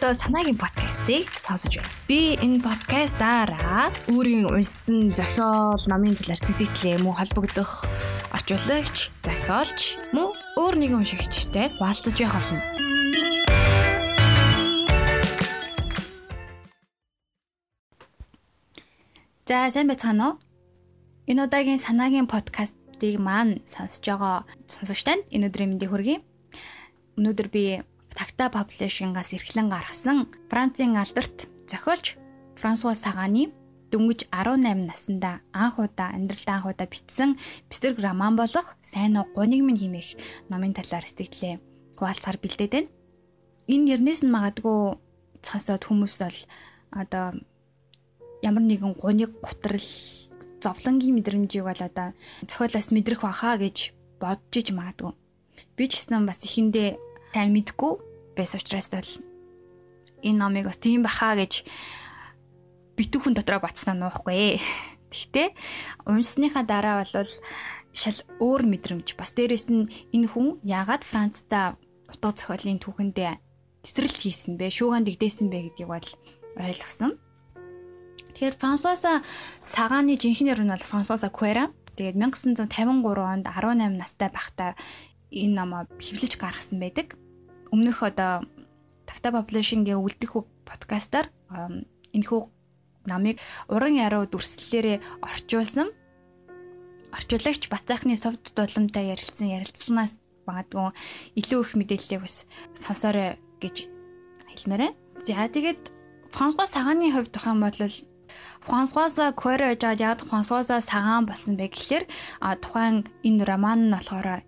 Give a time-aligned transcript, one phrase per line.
[0.00, 1.92] одоо санаагийн подкастыг сонсож байна.
[2.08, 7.84] Би энэ подкастаараа өөрийн уншсан зохиол, номын талаар сэтгэлээ мөн холбогдох
[8.32, 12.64] орчуулагч, зохиолч мөн өөр нэгэн уншигчтай хуваалцаж явах болно.
[19.44, 20.40] За сайн байцгаана уу?
[21.28, 26.24] Энэ удаагийн санаагийн подкастыг маань сонсож байгаа сонсогч танд энэ өдрийн мэндийг хүргэе.
[27.20, 27.84] Өнөөдөр би
[28.20, 32.20] Такта Publishing-аас эрхлэн гаргасан Францын алдарт зохиолч
[32.60, 33.48] Франсуа Саганы
[33.88, 37.40] дөнгөж 18 наснда анх удаа амьдралдаа анх удаа бичсэн
[37.72, 40.20] бистрэг роман болох Сайн уу гуниг минь химэх
[40.52, 41.64] номын талаар сэтгэлээ
[41.96, 42.92] хуваалцахаар бэлдээд байна.
[43.72, 45.00] Энэ нэрнээс нь магадгүй
[45.40, 46.38] цаасаад хүмүүс бол
[46.92, 47.40] одоо
[48.44, 49.88] ямар нэгэн гуниг гутрал
[50.60, 52.12] зовлонгийн мэдрэмжийг бол одоо
[52.44, 55.16] цохиолоос мэдрэх баха гэж бодож иж магадгүй.
[55.72, 57.00] Би ч гэсэн бас ихэндээ
[57.32, 59.10] тань мэдгүй байсан учраас бол
[60.22, 61.64] энэ номыг бас тийм баха гэж
[62.96, 64.60] битүүхэн дотроо батснаа нуухгүй.
[65.10, 65.48] Гэхдээ
[66.06, 67.28] унсныхаа дараа бол
[67.92, 69.16] шал өөр мэдрэмж.
[69.16, 73.32] Бас дээрэс нь энэ хүн яагаад Францда утга зохиолын түүхэндээ
[73.82, 74.70] цэцэрлэг хийсэн бэ?
[74.70, 76.08] Шуугаан дэгдээсэн бэ гэдгийг бол
[76.60, 77.18] ойлгосон.
[78.30, 79.24] Тэгэхээр Франсуаса
[79.64, 81.72] Саганы жинхэнэ нэр нь бол Франсуаса Куэра.
[81.98, 82.70] Тэгээд 1953
[83.18, 84.78] онд 18 настай байхдаа
[85.34, 87.19] энэ номоо хэвлэж гаргасан байдаг
[87.72, 88.46] өмнөх одоо
[89.06, 91.26] Такта Publishing-ийн үлдэх үг подкастаар
[92.14, 92.40] энэхүү
[93.10, 95.90] намыг уран яруу дүрслэлээрээ орчуулсан
[97.10, 100.14] орчуулагч Бацаахны совд дулаамтай ярилцсан ярилцлаганаас
[100.46, 100.94] магадгүй
[101.40, 103.90] илүү их мэдээллийг бас сонсоорой гэж
[104.46, 104.92] хэлмээрээ.
[105.26, 105.82] За тэгээд
[106.30, 107.74] Франсуа Саганы хувьд тох юм бол
[108.62, 112.04] Франсуаза Куэро гэж яагаад Франсуаза Саган болсон бэ гэхэлэр
[112.62, 114.46] тухайн энэ роман нь болохоор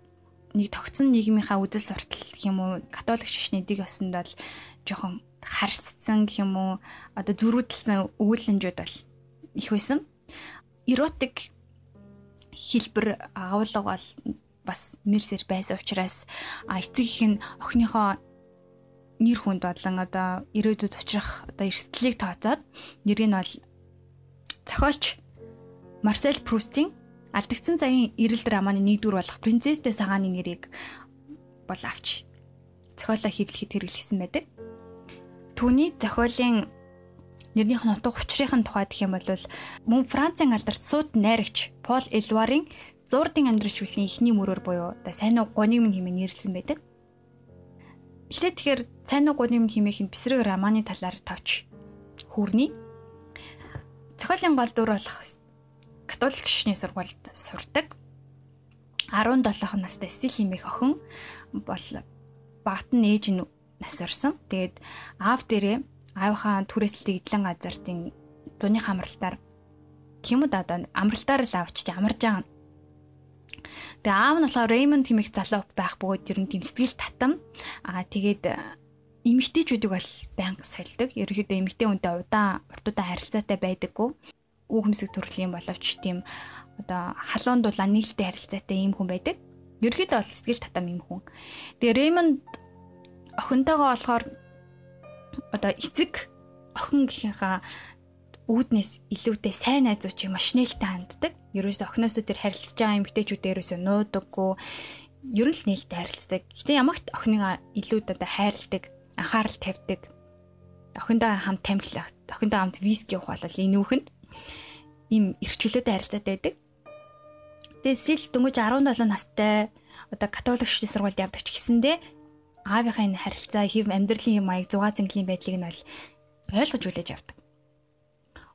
[0.53, 4.31] нэг тогтсон нийгмийнхаа үдэл суртал гэх юм уу католик шишнэдэг осонд бол
[4.85, 6.71] жоохон харьцсан гэх юм уу
[7.17, 8.95] одоо зөрүүдэлсэн өгүүлэмжүүд бол
[9.57, 9.99] их байсан.
[10.85, 11.51] Эротик
[12.53, 14.05] хэлбэр агуулга бол
[14.65, 16.25] бас мэрсэр байсан учраас
[16.69, 18.21] эцэг их нь охиныхоо
[19.19, 22.61] нэр хүнд болон одоо ирээдүйд учрах одоо эрсдлийг тооцоод
[23.03, 23.51] нэрийг нь бол
[24.65, 25.19] зохиолч
[26.03, 26.91] Марсель Прустийн
[27.33, 30.69] алдагдсан цагийн эрэлт романы нэгдүгээр болох Принцесстэй сагааны нэрийг
[31.65, 32.29] бол авч
[32.93, 34.45] зохиолоо хэвлэхэд хэрэглэсэн байдаг.
[35.57, 36.69] Түүний зохиолын
[37.57, 39.25] нэрнийх нь утга учрын тухайд гэх юм бол
[39.89, 42.69] мөн Францын алдарт сууд найрагч Пол Элварын
[43.09, 46.77] зурдын амьдрал шүлийн эхний мөрөөр буюу оо сайн уу гониг минь хэмээн нэрлсэн байдаг.
[48.29, 51.69] Эхлээд тэгэхээр сайн уу гониг минь хэмээх нь бисрэг романы талаар тавч
[52.29, 52.73] хүрний.
[54.17, 55.17] Зохиолын гол дүр болох
[56.07, 57.95] католик шишний сургуульд сурдаг.
[59.11, 60.97] 17 настай Сил химэх охин
[61.53, 61.85] бол
[62.65, 63.45] багт нь ээж нь
[63.79, 64.39] насварсан.
[64.49, 64.81] Тэгээд
[65.19, 65.77] аав дээрээ
[66.17, 67.99] аавынхаа түрээслэлт эдлэн газартын
[68.59, 69.37] зуны хамралтаар
[70.25, 72.45] хэмэд одоо амралтаар л авчиж амарж байгаа.
[74.01, 77.31] Тэгээ аав нь болохоор Реймонд хэмэх залуу байх бөгөөд ер нь тийм сэтгэл татам.
[77.83, 78.49] Аа тэгээд
[79.29, 81.09] эмэгтэйчүүдийг бол байнга сольдог.
[81.15, 84.09] Ерөнхийдөө эмэгтэй хүнтэй удаан уртудаа харилцаатай байдаггүй
[84.69, 86.23] үг хүмсэг төрлийн боловч тийм
[86.79, 89.37] одоо халуун дулаан нийлтэй харилцаатай ийм хүн байдаг.
[89.83, 91.21] Ерөөхдөө бол сэтгэл татам ийм хүн.
[91.79, 92.39] Тэгээ Рэймонд
[93.37, 94.23] охинтойгоо болохоор
[95.51, 96.29] одоо эцэг
[96.73, 97.61] охин гихийнхаа
[98.47, 101.33] үүднээс илүүтэй сайн найзуучийг маш нээлттэй ханддаг.
[101.55, 104.51] Ерөөсөө охиноосоо тэр харилцаж байгаа эмгтээчүүд ерөөсөө нуудаггүй.
[105.31, 106.41] Ер нь л нээлттэй харилцдаг.
[106.51, 108.83] Гэтэ ямагт охиныгаа илүү одоо хайрладаг,
[109.15, 110.01] анхаарал тавьдаг.
[110.99, 114.01] Охиндоо хамт тамхилах, охиндоо хамт виски уух бол энэ үхэн
[115.13, 116.53] ийм эрхчлөөтэй харилцаатай байдаг.
[117.83, 119.69] Тэгээ сэл дөнгөж 17 настай
[120.13, 121.95] одоо католик шүтэн сургуульд явдаг ч гэсэндээ
[122.63, 125.79] аавынхаа энэ харилцаа хэв амьдралын маяг зугаа цэнгэлийн байдлыг нь бол
[126.55, 127.35] ойлгож үлээж авдаг.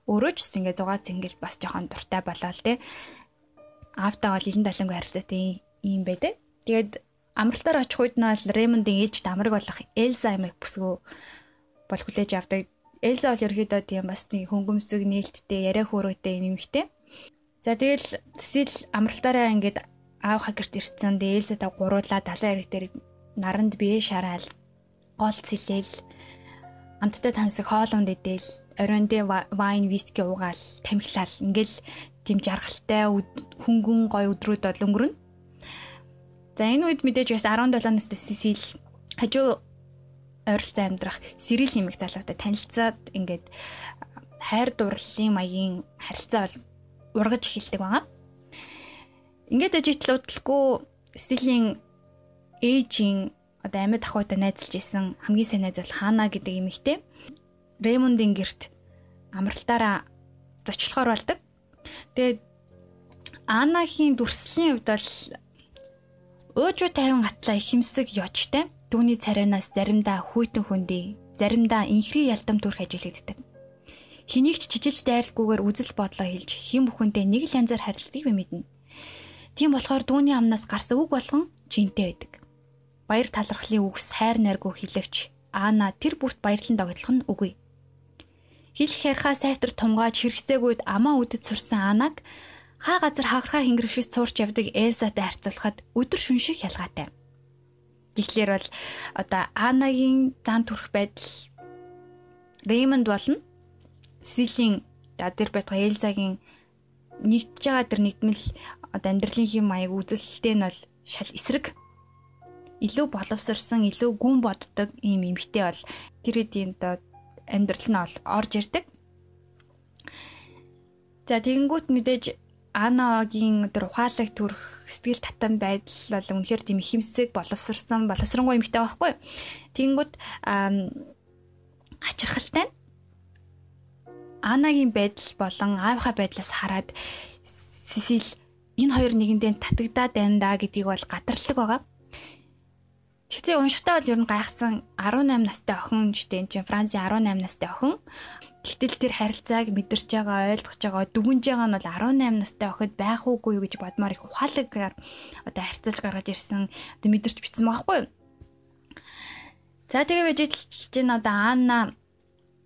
[0.09, 2.81] Өөрөө ч гэсэн ингээ зугаа цэнгэл бас жоохон дуртай болоод те
[4.01, 6.41] аавтаа бол илэн далангүй харилцаатай юм байдаг.
[6.65, 7.05] Тэгээд
[7.37, 10.95] амралтаар очих үед нь бол Ремондын ээлжид амраг болох Элза аймаг бүсгөө
[11.91, 12.65] бол хүлээж авдаг.
[12.99, 16.91] Элза бол ерөөдөө тийм бас тийм хөнгөмсөг нээлттэй яриа хөөрөөтэй юм эмхтэй.
[17.63, 19.87] За тэгэл тэсэл амралтаараа ингээд
[20.23, 21.23] аав хагерт ирсэн.
[21.23, 22.87] Тэгээ Элза та гуруулаа далайн эрэг дээр
[23.39, 24.43] наранд бие шараал
[25.15, 26.03] гол цэлээл
[26.99, 28.49] амттай тансаг хоолунд идээл
[28.83, 29.23] оройндээ
[29.55, 31.77] вайн виски уугаал тамхилал ингээл
[32.27, 33.07] тийм жаргалтай
[33.63, 35.15] хөнгөн гой өдрүүд бол өнгөрнө.
[36.59, 38.63] За энэ үед мэдээж бас 17 настай Сисил
[39.15, 39.63] хажуу
[40.49, 43.45] ойролцоо амьдрах сэрэл хэмэх залуутай танилцаад ингээд
[44.41, 46.57] хайр дурлалын маягийн харилцаа бол
[47.21, 48.05] ургаж эхэлдэг байгаа.
[49.53, 50.65] Ингээд ажиглуудалгүй
[51.15, 51.67] стилийн
[52.63, 53.33] ээжийн
[53.65, 56.97] одоо амьд ахуйтай найзалж исэн хамгийн сайн найз бол Хана гэдэг эмэгтэй.
[57.85, 58.71] Ремондын герт
[59.33, 60.05] амралтаараа
[60.67, 61.39] зочлохоор болдог.
[62.15, 62.41] Тэгээд
[63.49, 65.09] Анагийн дүрслийн хувьд бол
[66.61, 68.69] уужуу тайван атлаа ихэмсэг ёчтой.
[68.89, 73.37] Түүний царайнаас заримдаа хүйтэн хүндий, заримдаа инхри ялтам төрх ажиглагддаг.
[74.25, 78.65] Хэнийг ч чижиж дайрлгүйгээр үзэл бодлоо хэлж хэм бүхэнтэй нэг л янзаар харилцдаг би мэднэ.
[79.57, 82.33] Тийм болохоор дүүний амнаас гарсан үг болгон жинтэй байдаг.
[83.05, 87.57] Баяр талархлын үгс хайр найргүй хилэвч Аана тэр бүрт баярлан догтлох нь үгүй.
[88.77, 92.21] Хил хярхаа сайтар тумгааж хэрэгцээгүйд амаа үдэд сурсан Аанаг
[92.81, 97.09] хаа газар хагархаа хингэршиж цуурч явдаг Элсатай харьцуулахад өдөр шүнших ялгаатай.
[98.19, 98.69] Тэгэхээр бол
[99.15, 101.31] одоо Анагийн зан төрх байдал
[102.67, 103.39] Реймонд болно.
[104.19, 104.83] Силийн
[105.15, 106.43] тэр байтугай Элсагийн
[107.23, 108.45] нэгдэж байгаа тэр нэгдмэл
[108.91, 111.79] одоо амьдралын хэм маяг үзэлтэй нь бол шал эсрэг
[112.83, 115.83] илүү боловсрсан, илүү гүн боддог ийм эмэгтэй бол
[116.23, 116.99] тэр хэдийн одоо
[117.47, 118.85] амьдрал нь орж ирдэг.
[121.27, 122.25] За тэгэнгүүт мэдээж
[122.79, 129.13] Анагийн өдөр ухаалаг төрөх сэтгэл татан байдал бол үнэхээр тийм ихэмсэг боловсрсан боловсронгуй эмэгтэй байхгүй.
[129.75, 130.13] Тэнгүүд
[132.07, 132.71] ачирхалтай.
[134.47, 136.95] Анагийн байдал болон аавынхаа байдлаас хараад
[137.43, 138.39] Сисил
[138.79, 141.81] энэ хоёр нэгэндээ татагдаад байна да гэдгийг бол гатарлаг байгаа.
[143.27, 147.69] Гэхдээ уншихтаа бол ер нь гайхсан 18 настай охин ч тийм чинь Францын 18 настай
[147.69, 147.99] охин
[148.69, 153.25] Гэтэл тэр харилцааг мэдэрч байгаа, ойлгож байгаа, дүгнж байгаа нь бол 18 настай охид байх
[153.25, 154.93] уугүй юу гэж бодмоор их ухаалагаар
[155.49, 156.69] одоо харьцуулж гаргаж ирсэн.
[157.01, 158.09] Одоо мэдэрч бичсэн байгаа хгүй юу?
[159.89, 161.97] За тэгээ вэжэлж чинь одоо Анна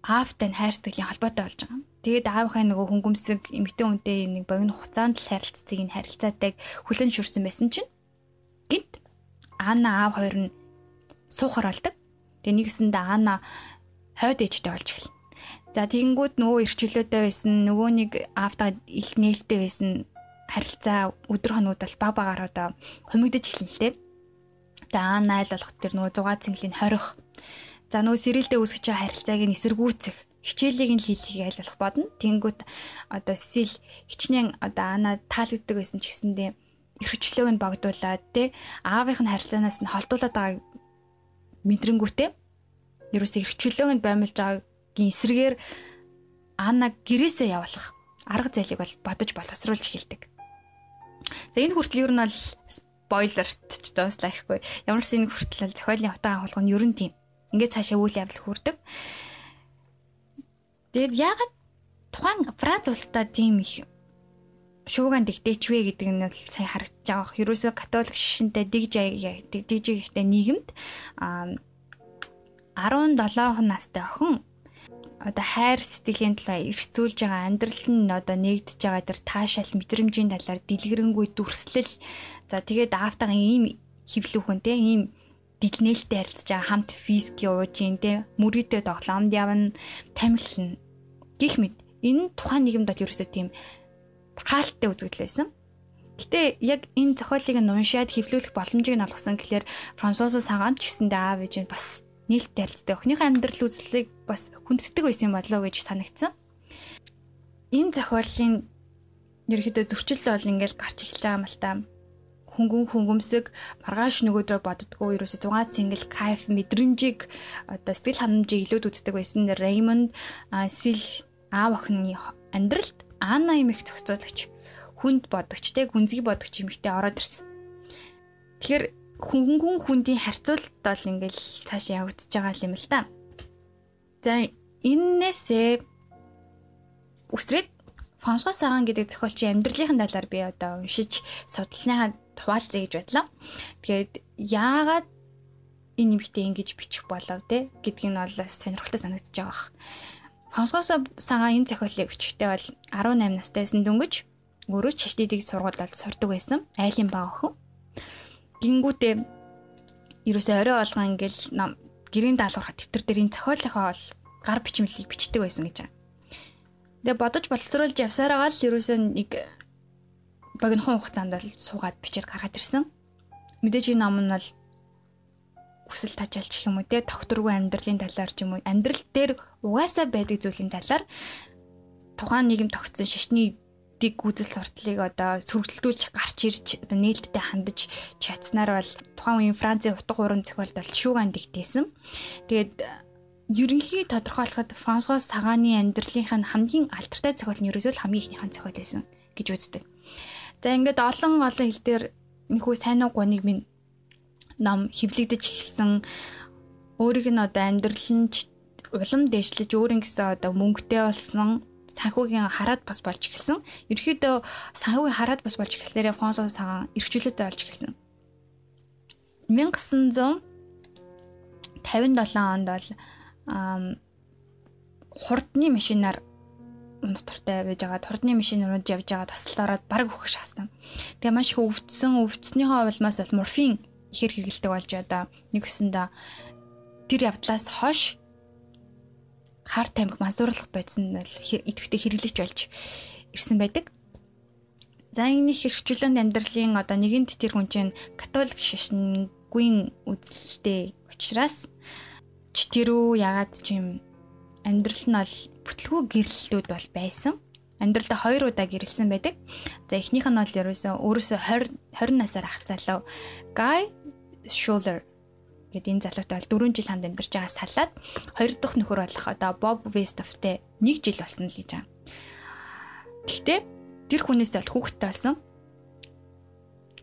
[0.02, 1.80] аавтай хайрцаглийн холбоотой болж байгаа.
[2.02, 6.54] Тэгээд аавынхаа нөгөө хөнгөмсөг эмэгтэй хүнтэй нэг богино хугацаанд л харилцааг нь харилцаатайг
[6.90, 7.86] хүлэн шүрсэн байсан чинь
[8.66, 8.98] гинт
[9.62, 10.54] Анна аав хоёр нь
[11.30, 11.94] суухаар болдог.
[12.42, 13.38] Тэгээ нэгсэндээ Анна
[14.18, 15.21] хойд ээжтэй болж эхэлнэ.
[15.72, 19.90] За тэгэнгүүт нөгөө ирчлөөтэй байсан нөгөө нэг аавтаа их нээлттэй байсан
[20.52, 22.66] харилцаа өдөр хоногуд бол баг багаар одоо
[23.08, 23.92] хумигдаж эхэлнэ л дээ.
[24.92, 27.16] Тэгээ аа найл болох тэр нөгөө 6 цэнгэлийн хорих.
[27.88, 32.04] За нөгөө сэрэлдээ үүсгэж байгаа харилцааг нь эсэргүүцэх хичээлийг нь хийхийг айлуулах бодно.
[32.20, 32.60] Тэнгүүт
[33.08, 33.72] одоо сэл
[34.12, 36.52] хичнээн одоо аана таалагддаг байсан ч гэсэндээ
[37.00, 38.52] эрхчлөөг нь богдуулаад те
[38.84, 40.60] аавынх нь харилцаанаас нь холдуулаад байгааг
[41.64, 42.28] мэдрэнгүүтээ
[43.16, 45.54] ерөөсөө эрхчлөөг нь баймилж байгааг гийн эсрэгээр
[46.58, 47.96] Анна гэрээсээ явуулах
[48.26, 50.30] арга зайлыг бол бодож боловсруулж эхэлдэг.
[51.54, 52.36] За энэ хүртэл ер нь бол
[52.68, 54.58] спойлерт ч дууслахгүй.
[54.86, 57.12] Ямар ч энэ хүртэл зохиолын утга агуулга нь ер нь тийм.
[57.52, 58.76] Ингээд цаашаа үйл явдал хүрдэг.
[60.92, 61.52] Тэгэд ягаад
[62.12, 63.88] тухайн Франц улстай тийм их
[64.86, 67.40] шууган дэгдээч вэ гэдэг нь бол сая харагдаж байгаа.
[67.40, 68.92] Ерөөсөө католик шишинтэй дэгж
[69.48, 70.68] дэгж ихтэй нийгэмд
[71.16, 71.54] а
[72.76, 74.42] 17 настай охин
[75.22, 80.60] одоо хайр сэтгэлийн талаа эргцүүлж байгаа амьдрал нь одоо нэгдэж байгаа тэр таашаал мэдрэмжийн талаар
[80.66, 81.92] дэлгэрэнгүй дүрслэл
[82.50, 83.78] за тэгээд аавтайгаа ийм
[84.10, 85.14] хөвлөөхөн те ийм
[85.62, 89.70] дэлнээлтэй харилцаж байгаа хамт физикийн уужийн те мөрөдөө тоглоомд явна
[90.18, 90.74] тамхилна
[91.38, 93.48] гих мэд энэ тухайн нийгэмд бол ерөөсөө тийм
[94.42, 95.48] хаалттай үзэгдэл байсан.
[96.18, 99.64] Гэтэ яг энэ зохиолыг нь уншаад хэвлүүлэх боломжийг нь олгосон гэхэлэр
[99.96, 102.96] Франсуус сагаан ч гэсэндээ аав ээж нь бас нээлттэй харилцдаг.
[102.98, 106.32] Охиныхаа амьдрал үзлийг бас хүндэтдэг байсан юм болоо гэж санагдсан.
[107.72, 108.64] Энэ зохиолын
[109.52, 111.70] ерөөхдөө зөрчил бол ингээл гарч эхэлж байгаа юм л та.
[112.52, 113.44] Хөнгөн хөнгөмсөг
[113.84, 117.32] маргааш нөгөөдрөө боддгоо ерөөсө 6 цингл кайф мэдрэмжийг
[117.64, 119.48] одоо сэтгэл ханамжийг илүүд үздэг байсан.
[119.56, 120.12] Реймонд
[120.68, 121.00] Сил
[121.48, 122.12] аав охины
[122.52, 124.52] амьдралд Анна юм их зохицуулагч
[125.00, 127.48] хүнд бодогч те гүнзгий бодогч юмхтэй ороод ирсэн.
[128.60, 128.84] Тэгэхээр
[129.16, 133.08] хөнгөн хүндийн харьцуулалт бол ингээл цааш явагдаж байгаа юм л та.
[134.22, 134.38] За
[134.86, 135.82] эннээсээ
[137.34, 137.68] үсрээд
[138.22, 143.26] Франсуа Саган гэдэг зохиолчийн амьдралын талаар би одоо уншиж судалсныхаа хуваалцъя гэж бодлоо.
[143.82, 145.06] Тэгээд яагаад
[145.98, 149.62] энэ нэмэгтэй ингэж бичих болов те гэдгийг нь бол сонирхолтой санагдаж байгаа бах.
[150.54, 150.82] Франсуа
[151.18, 154.22] Саган энэ зохиолыг өчгтэй бол 18 настайсэн дөнгөж
[154.70, 156.62] өөрөө ч шашдидыг сургуулиуд сурдаг байсан.
[156.78, 157.58] Айлын баг охин.
[158.62, 159.18] Гингүүтээ
[160.30, 161.38] ерөөсөө орой олгоо ингээл
[162.12, 164.04] гэрийн даалгавар дэвтэр дээр энэ зохиолынхоо бол
[164.44, 165.92] гар бичмэлийг бичдэг байсан гэж байгаа.
[167.02, 169.30] Тэгээ бодож боловсруулж явсараа л ерөөсөө нэг
[170.60, 172.84] богинохон хугацаанд л суугаад бичиж гаргаад ирсэн.
[173.64, 174.46] Мэдээж энэ ном нь бол
[175.88, 180.06] хүсэл тажаалч гэх юм уу те докторгүй амьдралын талаар ч юм уу амьдрал дээр угаасаа
[180.08, 181.02] байдаг зүйлийн талаар
[182.16, 183.58] тухайн нийгэм тогтсон шашны
[184.02, 187.86] эдийг гүйцэл сурталыг одоо сүргэлтүүлж гарч ирж одоо нээлттэй хандаж
[188.18, 191.86] чадсанаар бол тухайн үеийн Францын утга уран зохиолд бол шүүган дэгтээсэн.
[192.50, 192.82] Тэгээд
[193.54, 198.74] ерөнхий тодорхойлоход Франсуа Саганы амьдралынх нь хамгийн алдартай зохиол нь ерөөсөө л хамгийн ихнийхэн зохиол
[198.74, 199.06] байсан
[199.38, 199.82] гэж үздэг.
[200.58, 202.04] За ингээд олон олон хил дээр
[202.50, 203.62] энэхүү сайн уу гоныг минь
[204.58, 206.02] ном хевлэгдэж эхэлсэн
[206.98, 208.26] өөрийг нь одоо амьдрал нь
[208.90, 211.62] улам дээшлэж өөрийн гэсэн одоо мөнгөтэй болсон
[211.98, 213.58] санхүүгийн хараад бас болж эхэлсэн.
[213.92, 214.42] Ерөнхийдөө
[214.76, 217.92] санхүүгийн хараад бас болж эхэлснээр Фонсо цагаан эрхчлөлтөд болж эхэлсэн.
[219.52, 220.40] 1957
[222.40, 222.86] онд бол
[225.12, 226.18] хурдны машинаар
[227.02, 230.70] унтартай байж байгаа хурдны машин руу явж байгаа тусалд ороод баг өгөх шаасан.
[231.20, 233.82] Тэгээ маш их өвдсөн өвдснийхөө улмаас бол морфин
[234.14, 236.06] ихэр хэрэгэлдэг болж одоо нэг өсөндөө
[237.10, 238.21] тэр явдлаас хойш
[239.72, 242.58] хар тамхи мансуурлах бодис нь идэвхтэй хэрэглэж болж
[243.32, 243.88] ирсэн байдаг.
[245.12, 251.68] За энэ хэрэгжүүлэн амьдралын одоо нэгэн тэтэр хүн чинь католик шашингийн үзэлтэй учраас
[252.52, 254.00] ч тэрүү ягаад ч юм
[254.64, 257.40] амьдрал нь бол бүтлгүй гэрлэлүүд бол байсан.
[257.80, 259.36] Амьдралдаа хоёр удаа гэрэлсэн байдаг.
[259.88, 263.04] За эхнийх нь бол ерөөсөө өөрөөсөө 20 20 насаар ах залуу
[263.56, 263.92] Guy
[264.48, 265.04] Schuller
[265.72, 267.92] Гэт энэ залуутай бол 4 жил хамт амьдарч байгаа салаад
[268.36, 271.88] хоёр дахь нөхөр болох одоо Bob Westhoff-тэй 1 жил болсон л гэж байгаа.
[273.26, 273.60] Гэхдээ
[274.12, 275.34] тэр хүнээс бол хүүхэдтэй болсон.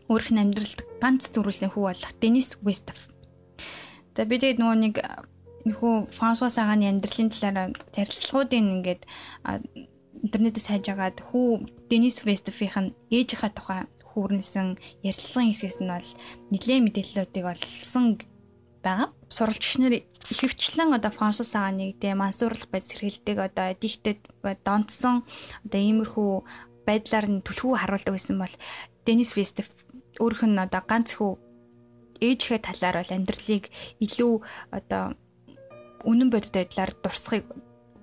[0.06, 3.10] Өөрөх нь амьдралд ганц төрүүлсэн хүү болох Dennis Westhoff.
[4.14, 4.94] За би тэгээд нөгөө нэг
[5.66, 9.02] нөхөө Франсуа Саганы амьдралын талаар тарилцлагуудын ингээд
[10.24, 13.80] интернетээс хайж агаад хүү Денис Вестфийн ээжийнхаа тухай
[14.12, 16.08] хүүрнсэн ярилцлагын хэсгээс нь бол
[16.50, 18.18] нэлээд мэдээллүүдийг олсон
[18.82, 19.08] байгаа.
[19.28, 19.94] Суралцч нар
[20.32, 24.20] ихэвчлэн одоо Франсус саганыг тэ мансуурлах байц сэргэлдэг одоо дихтэд
[24.64, 25.24] донтсон
[25.64, 26.32] одоо иймэрхүү
[26.88, 28.54] байдлаар нь түлхүү харуулдаг байсан бол
[29.06, 29.68] Денис Вестеф
[30.20, 31.32] өөрөх нь одоо ганц хүү
[32.20, 33.64] ээжийнхээ талаар бол амьдралыг
[34.04, 34.32] илүү
[34.76, 35.16] одоо
[36.04, 37.44] үнэн бодит байдлаар дурсахыг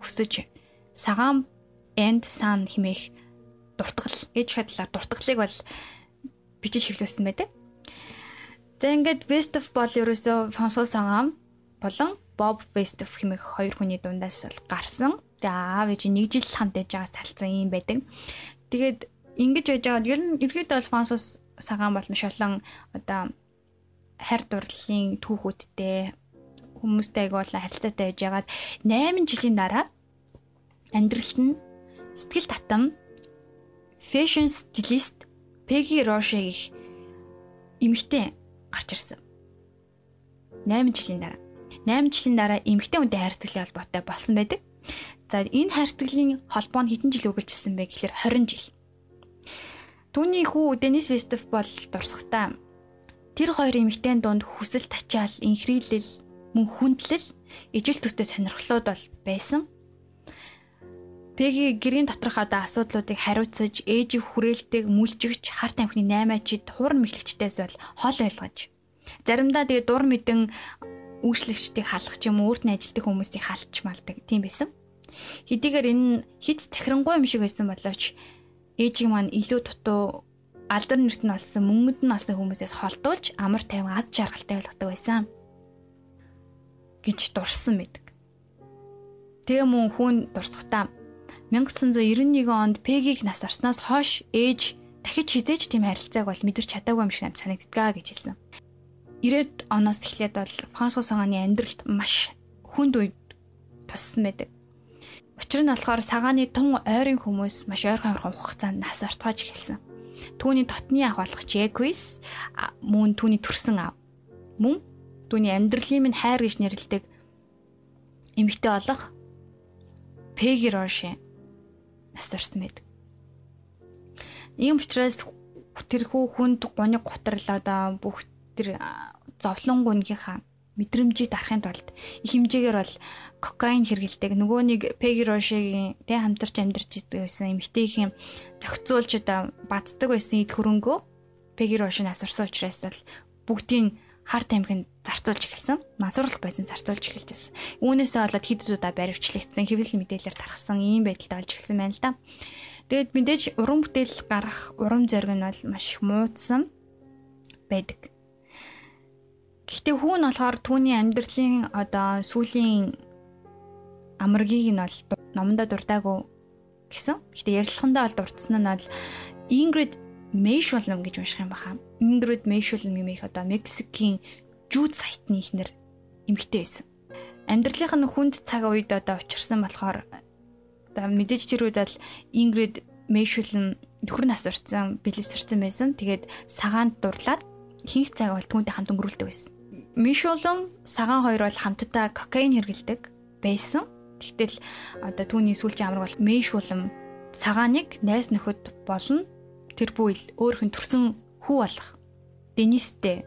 [0.01, 0.49] хүсэж
[0.93, 1.45] сагаан
[1.97, 3.13] and sun хэмээх
[3.77, 5.55] дуртгал ээжийнхээ талаар дуртгалыг бол
[6.61, 7.49] бичиж хэвлүүлсэн байдаг.
[8.77, 11.33] За ингээд Westhoff бол ерөөсөө Франсуа Сагам
[11.81, 15.17] болон Bob Westhoff хэмээх хоёр хүний дундаас л гарсан.
[15.41, 18.05] Тэгээ аав ээж нэг жил хамт байж байгаас талцсан юм байдаг.
[18.69, 19.09] Тэгээд
[19.41, 21.17] ингэж байж байгаа ер нь ерөөдөө бол Франсуа
[21.57, 22.61] Сагам бол маш олон
[22.93, 23.33] одоо
[24.21, 26.13] хайр дурлалын түүхүүдтэй
[26.77, 28.47] хүмүүстэй айгуулаа харилцаатай байж байгаад
[28.85, 29.89] 8 жилийн дараа
[30.93, 31.57] амьдралт нь
[32.13, 32.93] сэтгэл татам
[33.97, 35.25] fashion stylist
[35.65, 36.61] Peggy Roche гэх
[37.81, 38.37] эмэгтэй
[38.77, 39.19] гарч ирсэн.
[40.69, 41.41] 8 жилийн дараа.
[41.89, 44.59] 8 жилийн дараа эмэгтэй хүнтэй хайрцаглалын холбоотой болсон байдаг.
[45.25, 48.65] За энэ хайрцаглалын холбоо нь хэдэн жил үргэлжилсэн бэ гэхээр 20 жил.
[50.13, 52.55] Түүний хүү Денис Вестов бол дурсахтаа
[53.37, 56.09] тэр хоёр эмэгтэйн дунд хүсэл тачаал, инхрийлэл,
[56.57, 57.27] мөн хүндлэл,
[57.69, 59.69] ижил төстэй сонирхлууд бол байсан.
[61.37, 67.61] Пеги гэрийн доторх одоо асуудлуудыг хариуцаж, ээжийг хүрээлдэг, мүлжигч, хар тамхины 8 чид хуурн мэхлэгчдээс
[67.61, 68.73] бол хол ойлгож.
[69.21, 70.49] Заримдаа тэгээ дур мэдэн
[71.21, 74.17] үйлчлэгчдийг халах ч юм өөрт нь ажилтдаг хүмүүсийг халч малдаг.
[74.25, 74.73] Тийм байсан.
[75.45, 78.17] Хэдийгээр энэ хит захирангуй юм шиг байсан боловч
[78.81, 80.25] ээжийг маань илүү дутуу
[80.73, 85.29] алдар нэрт нь болсон мөнгөнд нь болсон хүмүүсээс холдуулж амар тайван ад жаргалтай болгодог байсан
[87.05, 88.05] гэж дурсан мэдэг.
[89.47, 90.91] Тэгээ мөн хүн дурсахтаа
[91.51, 97.11] 1991 онд Пегийг нас орсноос хойш ээж дахиж хизээж тийм харилцааг бол мэдэрч чадаагүй юм
[97.11, 98.35] шиг надад санагддаг гэж хэлсэн.
[99.23, 102.35] 90-ад оноос эхлээд бол Франсуа сагааны амьдралд маш
[102.67, 103.15] хүнд үед
[103.87, 104.51] туссан байдаг.
[105.39, 109.79] Учир нь болохоор сагааны тун ойрын хүмүүс маш ойрхон ойрхон хугацаанд нас орцоож эхэлсэн.
[110.35, 112.19] Түүний дотны ах болох Жеквис
[112.83, 113.95] мөн түүний төрсэн аав.
[114.59, 114.83] Мөн
[115.31, 117.03] түүний амьдралын минь хайр гэж нэрлэдэг
[118.35, 119.15] эмэгтэй болох
[120.35, 121.15] Пеги Роше
[122.17, 122.83] нас орсон байдаг.
[124.57, 125.21] Ийм учраас
[125.77, 128.25] тэрхүү хүнд гуниг гутрал одоо бүх
[128.57, 128.81] тэр
[129.37, 130.41] зовлон гунгийнхаа
[130.77, 131.89] мэдрэмжийг дарахын тулд
[132.21, 132.95] их хэмжээгээр бол
[133.41, 134.37] кокаин хэрэгэлдэг.
[134.37, 138.13] Нөгөө нэг Пеги Рошигийн тэ хамтарч амьдарч байсан эмэгтэйгийн
[138.61, 140.97] зохицуулж одоо баддаг байсан эд хөрөнгөө
[141.57, 142.99] Пеги Роши нас орсон учраас бол
[143.49, 143.97] бүгдийн
[144.27, 145.79] хар тамхинд зарцуулж эхэлсэн.
[146.03, 147.79] Масуурлах байсан зарцуулж эхэлжсэн.
[147.79, 152.11] Үүнээсээ болоод хэд удаа баривчлагдсан, хэвлэл мэдээлэлээр тархсан ийм байдалтай болж эхэлсэн байна л да.
[152.91, 156.67] Тэгэд мэдээж уран бүтээл гарах урам зориг нь бол маш их муудсан
[157.71, 158.11] байдаг.
[159.67, 162.95] Гэхдээ хүүн болохоор түүний амьдралын одоо сүүлийн
[164.19, 164.95] амаргийг нь бол
[165.35, 166.17] номондоо дурдаагүй
[166.87, 167.19] гэсэн.
[167.35, 168.85] Гэтэ ярилцлагандаа бол дурдсан нь бол
[169.51, 171.77] Ingrid Meishulm гэж унших юм баха.
[171.99, 174.19] Ingrid Meishulm юм их одоо Мексикийн
[174.71, 175.71] жууд сайтны ихнэр
[176.27, 176.85] эмэгтэй байсан.
[177.47, 180.03] Амьдралынх нь хүнд цаг үед одоо учирсан болохоор
[180.91, 181.95] одоо мэдээж үед бол
[182.35, 185.95] Ingrid Meishulm нөхөр нас урцсан, бэлэвсэрсэн байсан.
[185.95, 187.41] Тэгээд сагаанд дурлаад
[187.87, 189.51] хинх цаг бол түүнтэй хамт өнгөрүүлдэг байсан.
[189.97, 193.09] Мишулум сагаан хоёр бол хамтдаа кокаин хэргэлдэг
[193.41, 193.89] байсан.
[194.21, 194.61] Тэгтэл
[195.01, 196.93] одоо түүний сүүлчийн амраг бол Мишулум
[197.33, 199.25] цагааныг найз нөхөд болно
[199.77, 201.13] тэр бүйл өөрхөн төрсөн
[201.45, 201.89] хүү болох
[202.57, 203.21] Денистэй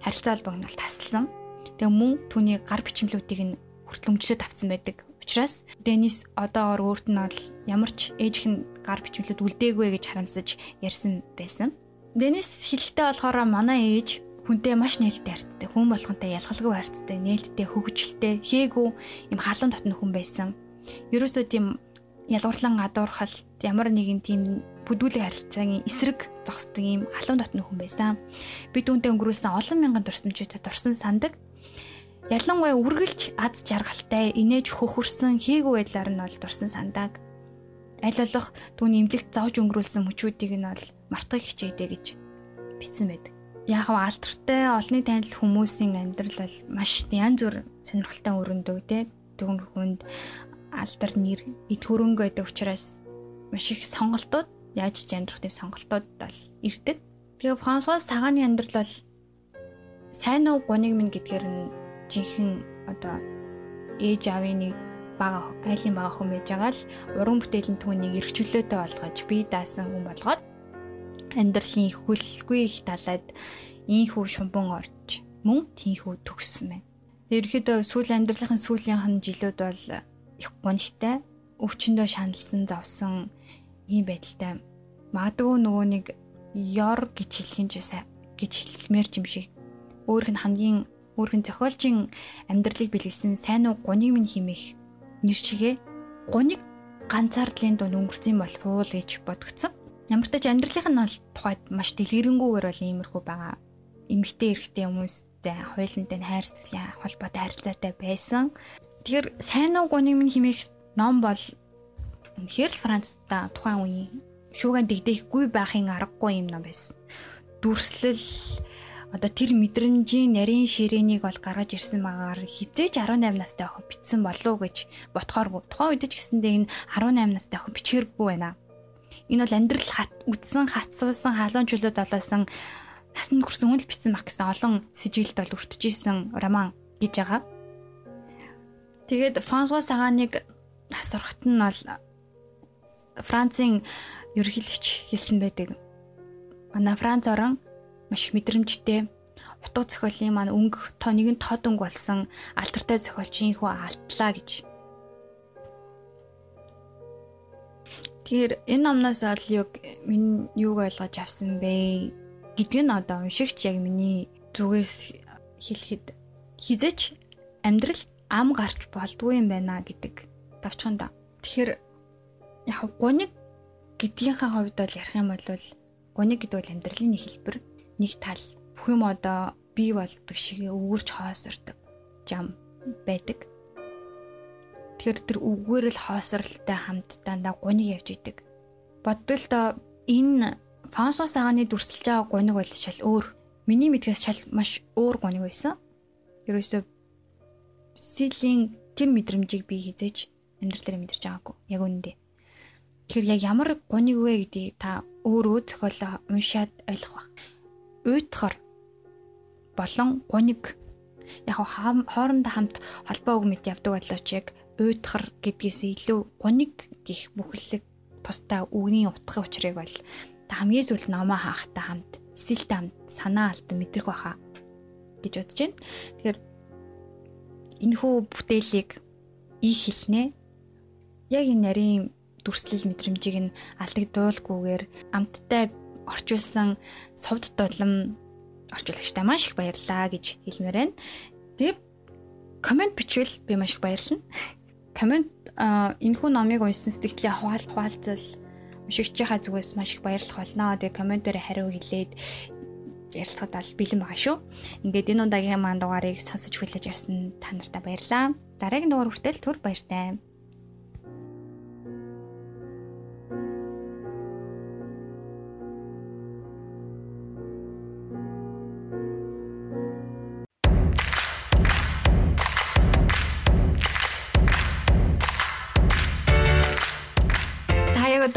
[0.00, 1.28] харилцаа холбоог нь тасалсан.
[1.76, 3.54] Тэгээ мөн түүний гар бичмлүүдийг нь
[3.84, 5.04] хүртэл өмчлөд авсан байдаг.
[5.20, 7.38] Учираас Денис одоогоор өөрт нь бол
[7.68, 11.76] ямар ч ээжийнх нь гар бичмлүүд үлдээгүй гэж харамсаж ярьсан байсан.
[12.16, 15.68] Денис хэлэхдээ болохоор манай ээж хүнтэй маш нээлттэй харцдаг.
[15.70, 18.88] Хүн болгонтэй ялгалгүй харцдаг, нээлттэй, хөвгөлтэй, хээгүү
[19.30, 20.48] юм халуун дотны хүн байсан.
[21.14, 21.78] Ерөөсөө тийм
[22.26, 28.16] ялгуурлан гадуурхал ямар нэгэн тийм бүдүүлэг харилцаагийн эсрэг зогсдог ийм халуун дотны хүн байсан.
[28.72, 31.36] Би түүнтэй өнгөрүүлсэн олон мянган дурсамжтай дурсан сандаг.
[32.30, 37.18] Ялангуяа үргэлж аз жаргалтай, инээж хөхөрсөн хийгүү байдлаар нь бол дурсан сандаг.
[38.00, 42.04] Аль болох түүний имлэгт зовж өнгөрүүлсэн мөчүүдийг нь бол мартахыг хичээдэ гэж
[42.78, 43.34] бичсэн байдаг.
[43.66, 48.98] Яг нь алдартай олонний танил хүмүүсийн амьдрал бол маш янз бүр сонирхолтой өрөндөг те.
[49.36, 50.00] Түүн хүнд
[50.70, 52.96] алдар нэр эд хөрөнгө байдаг учраас
[53.50, 56.98] маш их сонголтууд яаж ч амьдрах тийм сонголтууд бол ирдэг.
[57.40, 58.92] Тэгээ Франсуа цагааны амьдрал бол
[60.10, 61.70] сайн уу гуниг минь гэдгээр нь
[62.10, 63.16] жинхэнэ одоо
[64.02, 64.74] ээж аавын нэг
[65.20, 66.82] бага айлын бага хүн байж байгаа л
[67.20, 70.40] уран бүтээлийн түүнийг эргчүүлээтэй болгож бие даасан хүн болгоод
[71.36, 73.26] амьдралын хөлгүй их талаад
[73.86, 76.86] ийхүү шумбан орж мөн тийхүү төгссөн байна.
[77.30, 79.82] Ерөнхийдөө сүүлийн амьдралын сүүлийн жилүүд бол
[80.42, 81.22] их гонхтой
[81.60, 83.30] өвчнөдөө шаналсан завсан
[83.90, 84.62] ийм байдалтай
[85.10, 86.04] магадгүй нөгөө нэг
[86.54, 88.06] ёр гэж хэлэх юм ч сайн
[88.38, 88.52] гэж
[88.86, 89.46] хэлмээр ч юм шиг
[90.06, 90.78] өөрх нь хамгийн
[91.18, 92.08] өөрхөн зохиолчийн
[92.48, 94.78] амьдралыг бэлгэлсэн сайн уу гуниг минь химэх
[95.26, 95.74] нэр чигээ
[96.30, 96.62] гуниг
[97.10, 99.74] ганцаардлын дунд өнгөрсөн болов уу гэж бодгцсан.
[100.08, 103.54] Ямар ч тач амьдралынх нь бол тухайд маш дэлгэрэнгүйгээр бол иймэрхүү байгаа.
[104.10, 108.44] Эмэгтэй эрэгтэй хүмүүстэй хойлонтой хайрцагын холбоотой харилцаатай байсан.
[109.02, 111.38] Тэгэхээр сайн уу гуниг минь химэх ном бол
[112.40, 114.08] Үнэхээр л Францда тухайн үеийн
[114.56, 116.96] шууган дэгдэхгүй байхын аргагүй юм ном байсан.
[117.60, 118.24] Дүрслэл
[119.12, 124.56] одоо тэр мэдрэмжийн нарийн ширээнийг бол гаргаж ирсэн магаар хизээч 18 настай охин бичсэн болов
[124.56, 124.76] гэж
[125.12, 125.68] ботхооргүй.
[125.68, 128.56] Тухайн үед ч гэсэндээ энэ 18 настай охин бичээргүй байна.
[129.28, 132.48] Энэ бол амьдрал хат үдсэн хатсуусан халуун чөлөөд олоосон
[133.12, 136.72] насанд хүрсэн хүн л бичсэн баг гэсэн олон сэжиглэлд бол өртөжсэн роман
[137.02, 137.42] гэж байгаа.
[139.10, 140.46] Тэгээд Франсуа Саганыг
[140.94, 141.80] асуурахт нь бол
[143.22, 143.82] Францын
[144.38, 145.74] ерөнхийлөгч хэлсэн байдаг.
[146.74, 147.58] Манай Франц орон
[148.10, 149.08] маш мэдрэмжтэй
[149.64, 154.64] утга зохиолын маань өнгө тоо нэгэн тод өнгө болсон алдартай зохиолчийн хүү алтлаа гэж.
[158.24, 159.70] Тэгэхээр энэ номноос ол юг
[160.06, 162.14] минь юуг ойлгож авсан бэ
[162.54, 165.18] гэдг нь одоо уншигч яг миний зүгээс
[165.58, 166.14] хэлэхэд
[166.62, 167.18] хизэж
[167.66, 170.30] амьдрал ам гарч болдгүй юм байна гэдэг
[170.62, 171.10] давчханда.
[171.42, 171.89] Тэгэхээр
[172.70, 173.30] яг гуниг
[173.98, 175.46] гэдгийнхээ хувьд бол ярих юм бол
[176.16, 177.56] гуниг гэдэг бол амьдралын нэг хэлбэр,
[177.98, 178.44] нэг тал.
[178.78, 181.76] Бүх юм одоо бий болдог шиг өвгөрч хоосордог
[182.24, 182.54] жам
[183.06, 183.50] байдаг.
[185.00, 188.44] Тэгэхээр тэр үгээр л хоосралтай хамт дандаа гуниг явж идэг.
[189.00, 189.66] Боддол доо
[190.04, 193.24] энэ Фансус аганы дүрсэлж байгаа гуниг бол шал өөр.
[193.64, 195.78] Миний мэдгээс шал маш өөр гуниг байсан.
[196.50, 196.82] Ерөөсөө
[197.94, 200.28] силийн тэр мэдрэмжийг би хизээж
[200.60, 201.54] амьдрал дээр мэдэрч байгаагүй.
[201.72, 202.14] Яг үнэндээ.
[203.10, 207.34] Тэгэхээр яг ямар гуниг вэ гэдгийг та өөрөө зохиолоо уншаад ойлгох баг.
[208.06, 208.54] Уйтхар
[209.74, 210.78] болон гуниг
[211.42, 212.78] яг хоорондоо хамт
[213.10, 217.82] холбоо мэт явдаг болооч яг уйтхар гэдгээс илүү гуниг гих бүхэлэг
[218.22, 219.96] тусдаа үгний утгын учрыг бол
[220.46, 224.38] хамгийн сүүлд номоо хаахтай хамт стилтэй хамт санаа алдан мэдрэх байхаа
[225.18, 225.74] гэж бодож байна.
[226.14, 226.38] Тэгэхээр
[227.90, 229.02] энэхүү бүтээлийг
[229.66, 230.30] их хэлнэ.
[231.34, 235.70] Яг энэ нарийн дүрслэл мэдрэмжийг нь алдагдуулгүйгээр амттай
[236.06, 236.76] орчуулсан
[237.14, 238.16] совд дулам
[238.72, 240.94] орчуулагчтай маш их баярлаа гэж хэлмээр байна.
[241.58, 241.78] Тэгээд
[242.62, 244.22] комент бичвэл би маш их баярлна.
[245.00, 248.24] Комент энэхүү номыг уншсан сэтгэлээ хуваал хуваалцал
[248.86, 250.76] уншигчийнхаа зүгээс маш их баярлах болно.
[250.78, 252.12] Тэгээд комментээр хариу хэлээд
[253.14, 254.36] ярилцахад бол бэлэн байгаа шүү.
[254.86, 258.34] Ингээд энэ удаагийн маань дугаарыг сонсож хүлээж авсан та нартай баярлалаа.
[258.58, 260.18] Дараагийн дугаар хүртэл түр баяртай.